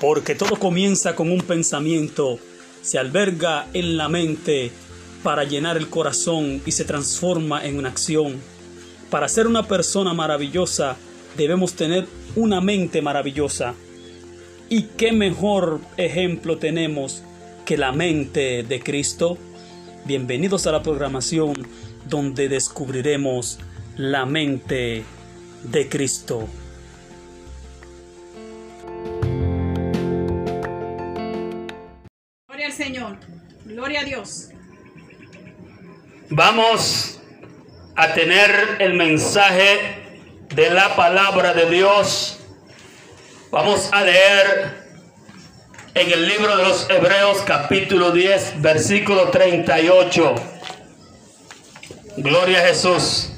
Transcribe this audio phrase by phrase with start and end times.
[0.00, 2.38] porque todo comienza con un pensamiento,
[2.82, 4.70] se alberga en la mente
[5.22, 8.40] para llenar el corazón y se transforma en una acción.
[9.10, 10.96] Para ser una persona maravillosa
[11.36, 12.06] debemos tener
[12.36, 13.74] una mente maravillosa.
[14.68, 17.22] ¿Y qué mejor ejemplo tenemos
[17.64, 19.38] que la mente de Cristo?
[20.04, 21.54] Bienvenidos a la programación
[22.08, 23.58] donde descubriremos
[23.96, 25.04] la mente
[25.64, 26.46] de Cristo.
[34.04, 34.48] Dios.
[36.30, 37.20] Vamos
[37.96, 39.98] a tener el mensaje
[40.54, 42.38] de la palabra de Dios.
[43.50, 44.88] Vamos a leer
[45.94, 50.34] en el libro de los Hebreos capítulo 10, versículo 38.
[52.18, 53.32] Gloria a Jesús.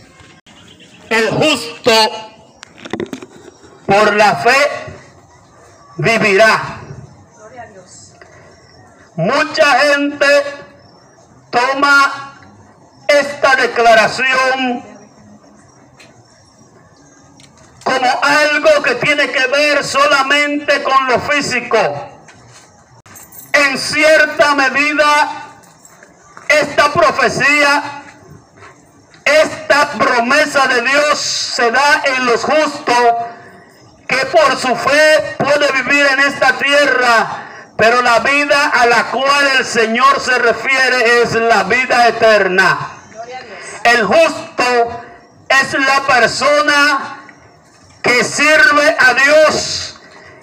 [1.09, 1.93] El justo
[3.87, 4.57] por la fe
[5.97, 6.80] vivirá.
[9.21, 10.27] Mucha gente
[11.51, 12.41] toma
[13.07, 14.83] esta declaración
[17.85, 21.77] como algo que tiene que ver solamente con lo físico.
[23.53, 25.51] En cierta medida,
[26.49, 28.03] esta profecía,
[29.27, 33.15] esta promesa de Dios se da en los justos
[34.09, 37.50] que por su fe puede vivir en esta tierra,
[37.81, 42.79] pero la vida a la cual el Señor se refiere es la vida eterna.
[43.83, 45.03] El justo
[45.49, 47.21] es la persona
[48.03, 49.99] que sirve a Dios,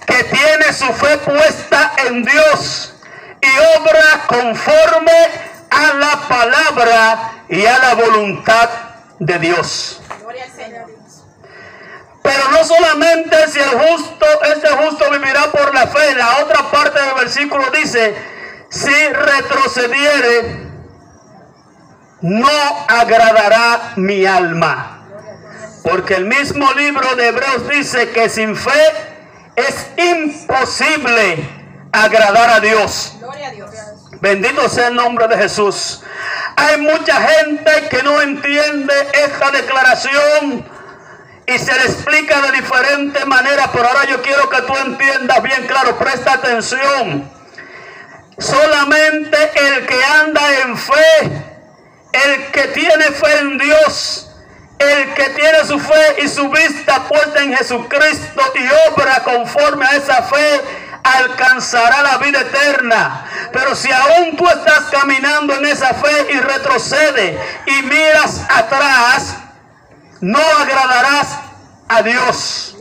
[0.07, 2.95] que tiene su fe puesta en Dios
[3.39, 5.29] y obra conforme
[5.69, 8.69] a la palabra y a la voluntad
[9.19, 10.01] de Dios.
[12.47, 16.15] Pero no solamente si el justo, este justo vivirá por la fe.
[16.15, 18.15] La otra parte del versículo dice,
[18.69, 20.67] si retrocediere,
[22.21, 22.49] no
[22.87, 25.05] agradará mi alma.
[25.83, 28.91] Porque el mismo libro de Hebreos dice que sin fe
[29.55, 31.49] es imposible
[31.91, 33.13] agradar a Dios.
[33.19, 33.71] Gloria a Dios.
[34.19, 36.03] Bendito sea el nombre de Jesús.
[36.55, 40.76] Hay mucha gente que no entiende esta declaración
[41.47, 45.65] y se le explica de diferente manera, pero ahora yo quiero que tú entiendas bien
[45.65, 47.31] claro, presta atención.
[48.37, 51.45] Solamente el que anda en fe,
[52.11, 54.29] el que tiene fe en Dios,
[54.77, 59.95] el que tiene su fe y su vista puesta en Jesucristo y obra conforme a
[59.95, 60.61] esa fe,
[61.01, 63.25] alcanzará la vida eterna.
[63.53, 69.37] Pero si aún tú estás caminando en esa fe y retrocede y miras atrás,
[70.21, 71.39] no agradarás
[71.87, 72.75] a Dios.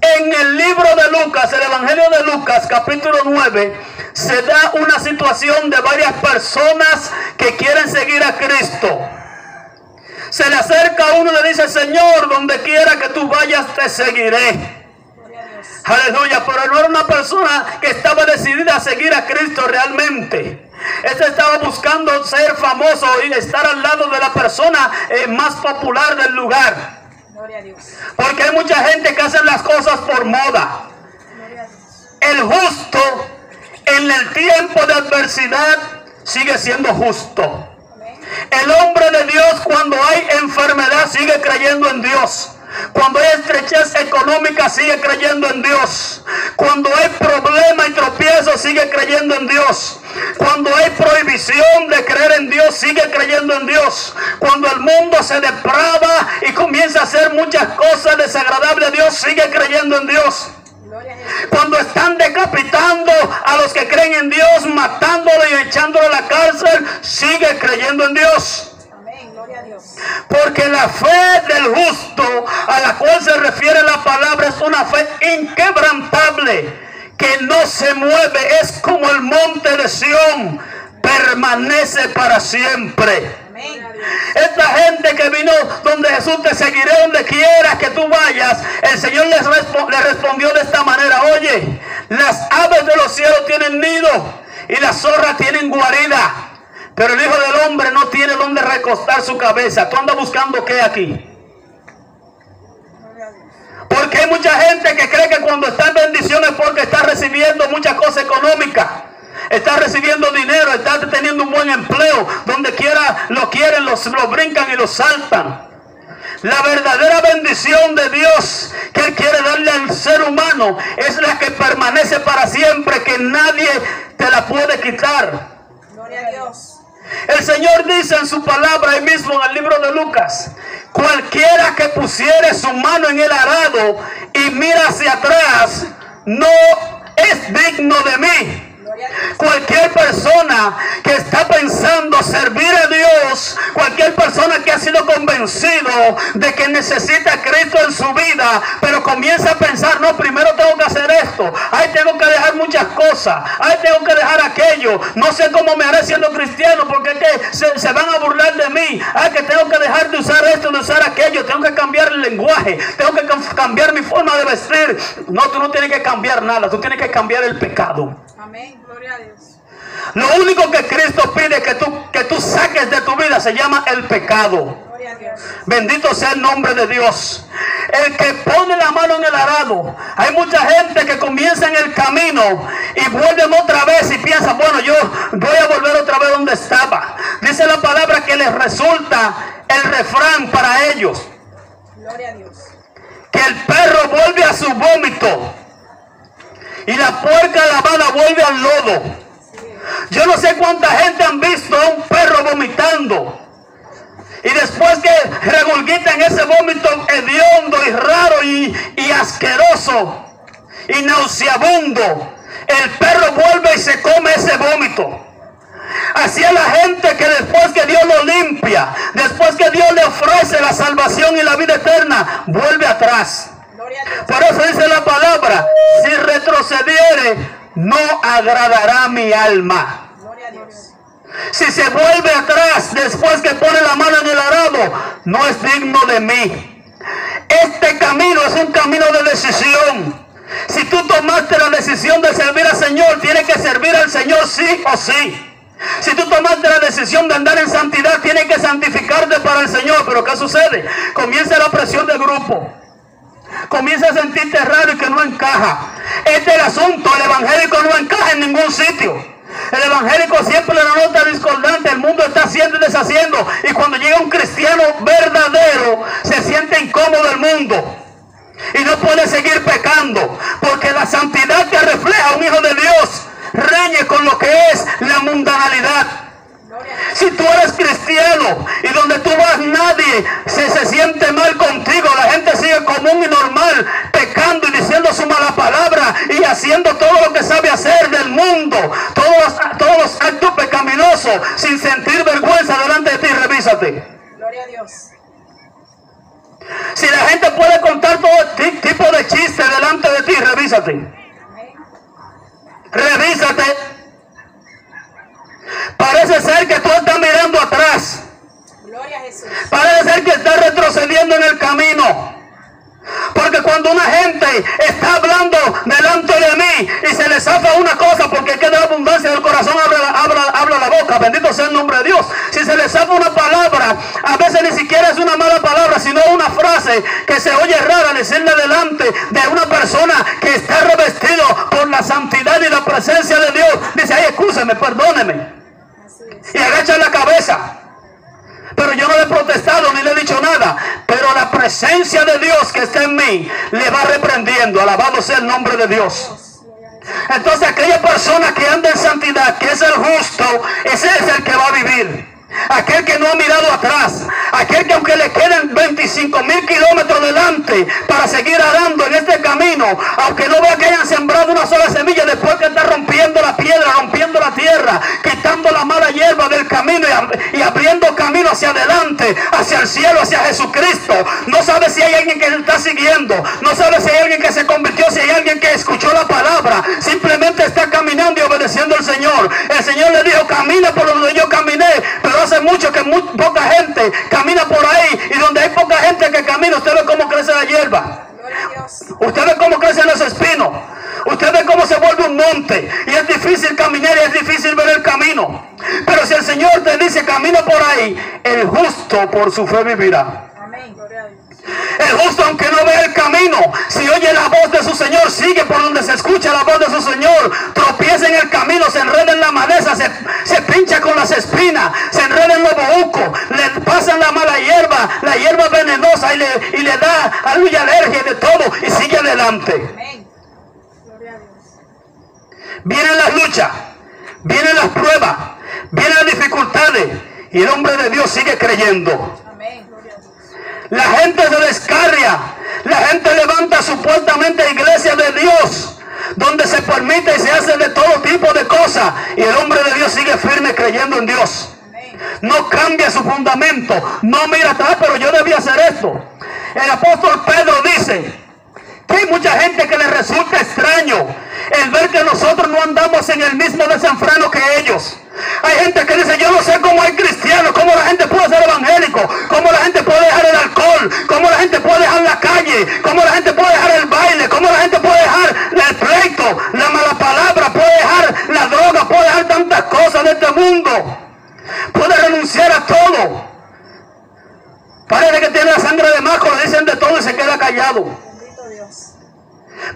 [0.00, 3.76] En el libro de Lucas, el Evangelio de Lucas, capítulo 9,
[4.14, 8.98] se da una situación de varias personas que quieren seguir a Cristo.
[10.30, 14.80] Se le acerca uno y le dice, Señor, donde quiera que tú vayas, te seguiré.
[15.84, 20.69] Aleluya, pero no era una persona que estaba decidida a seguir a Cristo realmente.
[21.02, 26.16] Este estaba buscando ser famoso y estar al lado de la persona eh, más popular
[26.16, 27.00] del lugar.
[27.32, 27.78] Gloria a Dios.
[28.16, 30.90] Porque hay mucha gente que hace las cosas por moda.
[32.20, 33.00] El justo
[33.86, 35.78] en el tiempo de adversidad
[36.22, 37.66] sigue siendo justo.
[38.50, 42.52] El hombre de Dios cuando hay enfermedad sigue creyendo en Dios.
[42.92, 46.24] Cuando hay estrechez económica sigue creyendo en Dios.
[46.56, 49.99] Cuando hay problema y tropiezo sigue creyendo en Dios.
[50.36, 54.14] Cuando hay prohibición de creer en Dios sigue creyendo en Dios.
[54.38, 59.50] Cuando el mundo se deprava y comienza a hacer muchas cosas desagradables a Dios sigue
[59.50, 60.50] creyendo en Dios.
[61.50, 63.12] Cuando están decapitando
[63.44, 68.14] a los que creen en Dios, matándolo y echándolo a la cárcel, sigue creyendo en
[68.14, 68.72] Dios.
[70.28, 75.08] Porque la fe del justo a la cual se refiere la palabra es una fe
[75.38, 76.89] inquebrantable,
[77.20, 80.58] que no se mueve, es como el monte de Sión,
[81.02, 83.36] permanece para siempre.
[84.34, 85.52] Esta gente que vino
[85.84, 88.58] donde Jesús te seguiré donde quiera que tú vayas,
[88.90, 91.78] el Señor les respo- le respondió de esta manera, oye,
[92.08, 96.32] las aves de los cielos tienen nido y las zorras tienen guarida,
[96.94, 99.90] pero el Hijo del Hombre no tiene donde recostar su cabeza.
[99.90, 101.29] ¿Tú andas buscando qué aquí?
[103.90, 107.94] Porque hay mucha gente que cree que cuando está en bendiciones porque está recibiendo muchas
[107.94, 108.86] cosas económicas.
[109.50, 112.26] Está recibiendo dinero, está teniendo un buen empleo.
[112.46, 115.68] Donde quiera lo quieren, los, lo brincan y lo saltan.
[116.42, 121.50] La verdadera bendición de Dios que Él quiere darle al ser humano es la que
[121.50, 123.68] permanece para siempre, que nadie
[124.16, 125.48] te la puede quitar.
[125.94, 126.79] Gloria a Dios.
[127.28, 130.52] El Señor dice en su palabra ahí mismo en el libro de Lucas,
[130.92, 133.98] cualquiera que pusiere su mano en el arado
[134.32, 135.86] y mira hacia atrás,
[136.26, 136.46] no
[137.16, 138.66] es digno de mí.
[139.92, 146.68] Persona que está pensando servir a Dios, cualquier persona que ha sido convencido de que
[146.68, 151.10] necesita a Cristo en su vida, pero comienza a pensar, no, primero tengo que hacer
[151.10, 155.76] esto, ahí tengo que dejar muchas cosas, ahí tengo que dejar aquello, no sé cómo
[155.76, 159.30] me haré siendo cristiano porque es que se, se van a burlar de mí, ay
[159.30, 162.78] que tengo que dejar de usar esto, de usar aquello, tengo que cambiar el lenguaje,
[162.96, 164.98] tengo que cam- cambiar mi forma de vestir.
[165.28, 168.16] No, tú no tienes que cambiar nada, tú tienes que cambiar el pecado.
[168.40, 168.82] Amén.
[168.86, 169.58] Gloria a Dios.
[170.14, 173.84] Lo único que Cristo pide que tú, que tú saques de tu vida se llama
[173.86, 174.78] el pecado.
[174.86, 175.40] Gloria a Dios.
[175.66, 177.44] Bendito sea el nombre de Dios.
[177.92, 179.94] El que pone la mano en el arado.
[180.16, 184.80] Hay mucha gente que comienza en el camino y vuelven otra vez y piensa, bueno,
[184.80, 184.94] yo
[185.32, 187.16] voy a volver otra vez donde estaba.
[187.42, 189.34] Dice la palabra que les resulta
[189.68, 191.26] el refrán para ellos.
[191.94, 192.56] Gloria a Dios.
[193.30, 195.59] Que el perro vuelve a su vómito
[196.86, 199.02] y la puerca lavada vuelve al lodo.
[200.10, 203.40] Yo no sé cuánta gente han visto a un perro vomitando.
[204.42, 210.24] Y después que regurgita en ese vómito hediondo y raro y, y asqueroso
[210.88, 212.34] y nauseabundo,
[212.66, 215.26] el perro vuelve y se come ese vómito.
[216.14, 220.60] Así es la gente que después que Dios lo limpia, después que Dios le ofrece
[220.60, 223.49] la salvación y la vida eterna, vuelve atrás.
[224.26, 225.66] Por eso dice la palabra,
[226.04, 227.36] si retrocediere,
[227.74, 230.10] no agradará mi alma.
[231.52, 234.92] Si se vuelve atrás después que pone la mano en el arado,
[235.24, 236.84] no es digno de mí.
[237.48, 240.26] Este camino es un camino de decisión.
[240.68, 244.82] Si tú tomaste la decisión de servir al Señor, tienes que servir al Señor sí
[244.84, 245.46] o sí.
[246.00, 250.04] Si tú tomaste la decisión de andar en santidad, tienes que santificarte para el Señor.
[250.06, 250.84] Pero ¿qué sucede?
[251.14, 252.72] Comienza la presión de grupo.
[253.70, 255.78] Comienza a sentirte raro y que no encaja.
[256.24, 257.08] Este es el asunto.
[257.14, 259.24] El evangélico no encaja en ningún sitio.
[259.70, 261.88] El evangélico siempre le nota discordante.
[261.90, 263.46] El mundo está haciendo y deshaciendo.
[263.62, 267.96] Y cuando llega un cristiano verdadero, se siente incómodo el mundo.
[268.74, 270.36] Y no puede seguir pecando.
[270.60, 273.22] Porque la santidad que refleja un hijo de Dios
[273.52, 276.30] reñe con lo que es la mundanalidad.
[277.14, 282.32] Si tú eres cristiano y donde tú vas nadie se, se siente mal contigo, la
[282.32, 287.32] gente sigue común y normal, pecando y diciendo su mala palabra y haciendo todo lo
[287.32, 288.76] que sabe hacer del mundo,
[289.14, 294.18] todos, los- todos los actos pecaminosos, sin sentir vergüenza delante de ti, revísate.
[294.36, 294.92] Gloria a Dios.
[296.94, 301.14] Si la gente puede contar todo ti- tipo de chistes delante de ti, revísate.
[302.92, 303.64] Revísate.
[305.96, 308.20] Parece ser que tú estás mirando atrás.
[308.84, 309.44] Gloria a Jesús.
[309.70, 312.38] Parece ser que está retrocediendo en el camino.
[313.34, 314.46] Porque cuando una gente
[314.86, 315.56] está hablando
[315.86, 319.30] delante de mí y se le zafa una cosa, porque es que de la abundancia
[319.30, 322.26] del corazón habla, la- habla, habla la boca, bendito sea el nombre de Dios.
[322.50, 326.20] Si se le zafa una palabra, a veces ni siquiera es una mala palabra, sino
[326.30, 326.50] una
[326.90, 332.02] frase que se oye rara decirle delante de una persona que está revestido por la
[332.02, 333.78] santidad y la presencia de Dios.
[333.94, 335.60] Dice, ay, escúchame, perdóneme
[336.54, 337.76] y agacha la cabeza.
[338.74, 340.76] Pero yo no le he protestado ni le he dicho nada.
[341.06, 344.80] Pero la presencia de Dios que está en mí le va reprendiendo.
[344.80, 346.60] Alabado sea el nombre de Dios.
[347.28, 351.54] Entonces aquella persona que anda en santidad, que es el justo, ese es el que
[351.54, 352.29] va a vivir.
[352.68, 354.26] Aquel que no ha mirado atrás.
[354.52, 359.86] Aquel que aunque le queden 25 mil kilómetros delante para seguir arando en este camino,
[360.18, 363.92] aunque no vea que hayan sembrado una sola semilla, después que está rompiendo la piedra,
[363.98, 368.70] rompiendo la tierra, quitando la mala hierba del camino y, ab- y abriendo camino hacia
[368.70, 371.14] adelante, hacia el cielo, hacia Jesucristo.
[371.46, 374.52] No sabe si hay alguien que le está siguiendo, no sabe si hay alguien que
[374.52, 379.04] se convirtió, si hay alguien que escuchó la palabra, simplemente está caminando y obedeciendo al
[379.04, 379.50] Señor.
[379.68, 381.19] El Señor le dijo, camina por pero
[382.60, 386.94] mucho que poca gente camina por ahí y donde hay poca gente que camina, usted
[386.94, 388.26] ve cómo crece la hierba.
[389.20, 390.70] Usted ve cómo crecen los espinos.
[391.26, 392.90] Usted ve cómo se vuelve un monte.
[393.06, 395.66] Y es difícil caminar y es difícil ver el camino.
[396.06, 400.50] Pero si el Señor te dice camina por ahí, el justo por su fe vivirá.
[400.58, 400.94] Amén.
[400.94, 401.40] Gloria a Dios.
[402.00, 405.64] El justo aunque no ve el camino, si oye la voz de su Señor, sigue
[405.64, 409.32] por donde se escucha la voz de su Señor, tropieza en el camino, se enreda
[409.32, 410.10] en la maleza, se,
[410.44, 415.08] se pincha con las espinas, se enreda en los bejucos, le pasan la mala hierba,
[415.22, 420.20] la hierba venenosa y le, y le da aleluya alergia de todo y sigue adelante.
[422.84, 423.68] Vienen las luchas,
[424.44, 425.36] vienen las pruebas,
[425.90, 427.08] vienen las dificultades
[427.52, 429.38] y el hombre de Dios sigue creyendo.
[429.50, 429.86] Amén.
[429.88, 430.32] Gloria a Dios.
[430.90, 432.38] La gente se descarria,
[432.84, 435.98] la gente levanta supuestamente iglesias de Dios,
[436.34, 439.94] donde se permite y se hace de todo tipo de cosas y el hombre de
[439.94, 441.70] Dios sigue firme creyendo en Dios.
[442.42, 446.12] No cambia su fundamento, no mira atrás, pero yo debía hacer esto.
[446.74, 448.49] El apóstol Pedro dice
[449.16, 451.26] hay mucha gente que le resulta extraño
[451.82, 455.16] el ver que nosotros no andamos en el mismo desenfreno que ellos.
[455.62, 458.62] Hay gente que dice, yo no sé cómo hay cristianos, cómo la gente puede ser
[458.62, 463.00] evangélico, cómo la gente puede dejar el alcohol, cómo la gente puede dejar la calle,
[463.02, 465.56] cómo la gente puede dejar el baile, cómo la gente puede dejar
[465.88, 470.52] el pleito, la mala palabra, puede dejar la droga, puede dejar tantas cosas de este
[470.52, 471.18] mundo.
[471.92, 473.50] Puede renunciar a todo.
[475.08, 478.29] Parece que tiene la sangre de maco, le dicen de todo y se queda callado.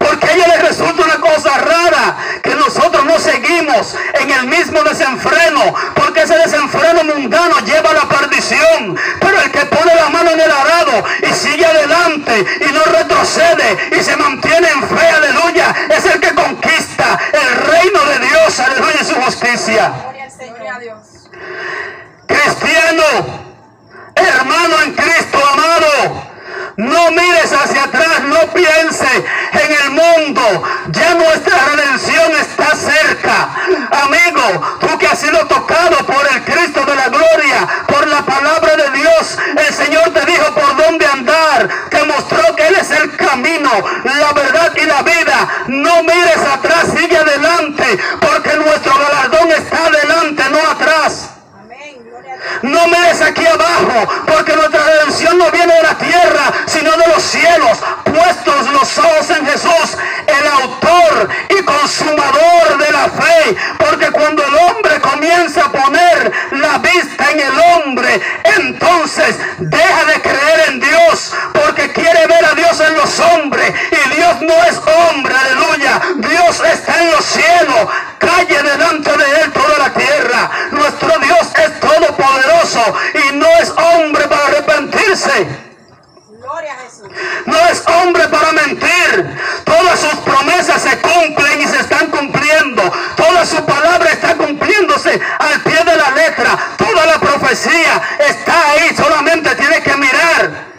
[0.07, 4.83] Porque a ella le resulta una cosa rara que nosotros no seguimos en el mismo
[4.83, 8.97] desenfreno, porque ese desenfreno mundano lleva a la perdición.
[9.21, 13.79] Pero el que pone la mano en el arado y sigue adelante y no retrocede
[13.99, 18.99] y se mantiene en fe, aleluya, es el que conquista el reino de Dios, aleluya,
[19.01, 19.93] y su justicia.
[20.03, 20.81] Gloria al Señor.
[20.81, 21.31] Dios.
[22.27, 23.05] Cristiano,
[24.15, 26.35] hermano en Cristo amado,
[26.77, 30.63] no mires hacia atrás, no piense en el mundo.
[30.91, 33.49] Ya nuestra redención está cerca.
[34.05, 38.77] Amigo, tú que has sido tocado por el Cristo de la gloria, por la palabra
[38.77, 43.17] de Dios, el Señor te dijo por dónde andar, te mostró que Él es el
[43.17, 43.71] camino,
[44.05, 45.49] la verdad y la vida.
[45.69, 51.31] No mires atrás, sigue adelante, porque nuestro galardón está adelante, no atrás.
[52.63, 54.09] No mires aquí abajo,
[55.45, 59.31] porque nuestra redención no viene de la tierra, sino de los cielos, puestos los ojos
[59.31, 63.57] en Jesús, el autor y consumador de la fe.
[63.79, 68.21] Porque cuando el hombre comienza a poner la vista en el hombre,
[68.59, 73.73] entonces deja de creer en Dios, porque quiere ver a Dios en los hombres.
[73.91, 76.01] Y Dios no es hombre, aleluya.
[76.17, 80.51] Dios está en los cielos, calle delante de él toda la tierra.
[80.71, 84.14] Nuestro Dios es todopoderoso y no es hombre
[85.15, 85.75] para arrepentirse.
[86.41, 87.09] Gloria a Jesús.
[87.47, 89.39] No es hombre para mentir.
[89.65, 92.83] Todas sus promesas se cumplen y se están cumpliendo.
[93.17, 96.59] Toda su palabra está cumpliéndose al pie de la letra.
[96.77, 98.95] Toda la profecía está ahí.
[98.95, 100.75] Solamente tiene que mirar.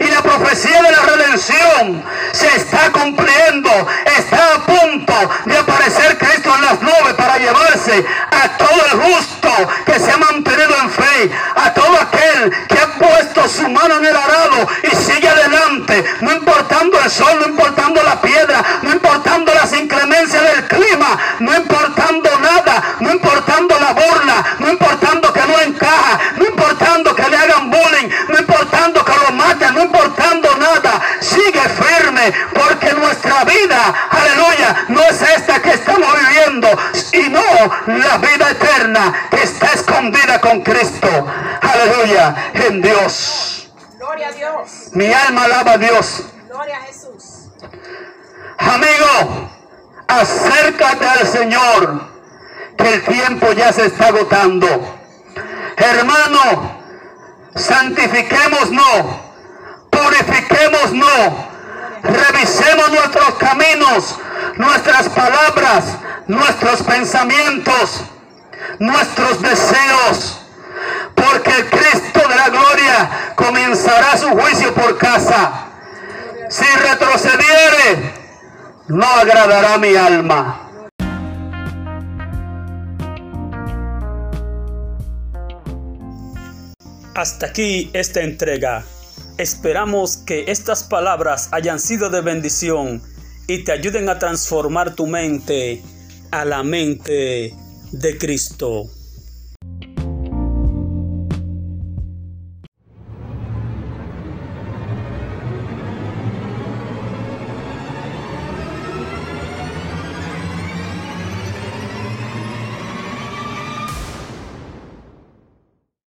[0.00, 3.70] Y la profecía de la redención se está cumpliendo.
[4.18, 5.14] Está a punto
[5.44, 5.55] de
[33.06, 37.40] nuestra vida, aleluya, no es esta que estamos viviendo, sino
[37.86, 41.08] la vida eterna que está escondida con Cristo,
[41.62, 43.70] aleluya, en Dios.
[43.96, 44.88] Gloria a Dios.
[44.92, 46.24] Mi alma alaba a Dios.
[46.48, 47.48] Gloria a Jesús.
[48.58, 49.50] Amigo,
[50.08, 52.10] acércate al Señor,
[52.76, 54.66] que el tiempo ya se está agotando.
[55.76, 56.80] Hermano,
[57.54, 59.20] santifiquémonos,
[59.90, 61.55] purifiquémonos,
[64.56, 65.84] nuestras palabras,
[66.26, 68.04] nuestros pensamientos,
[68.78, 70.40] nuestros deseos,
[71.14, 75.68] porque el Cristo de la gloria comenzará su juicio por casa.
[76.48, 78.14] Si retrocediere,
[78.88, 80.62] no agradará mi alma.
[87.14, 88.84] Hasta aquí esta entrega.
[89.38, 93.02] Esperamos que estas palabras hayan sido de bendición
[93.46, 95.82] y te ayuden a transformar tu mente
[96.30, 97.54] a la mente
[97.92, 98.90] de Cristo.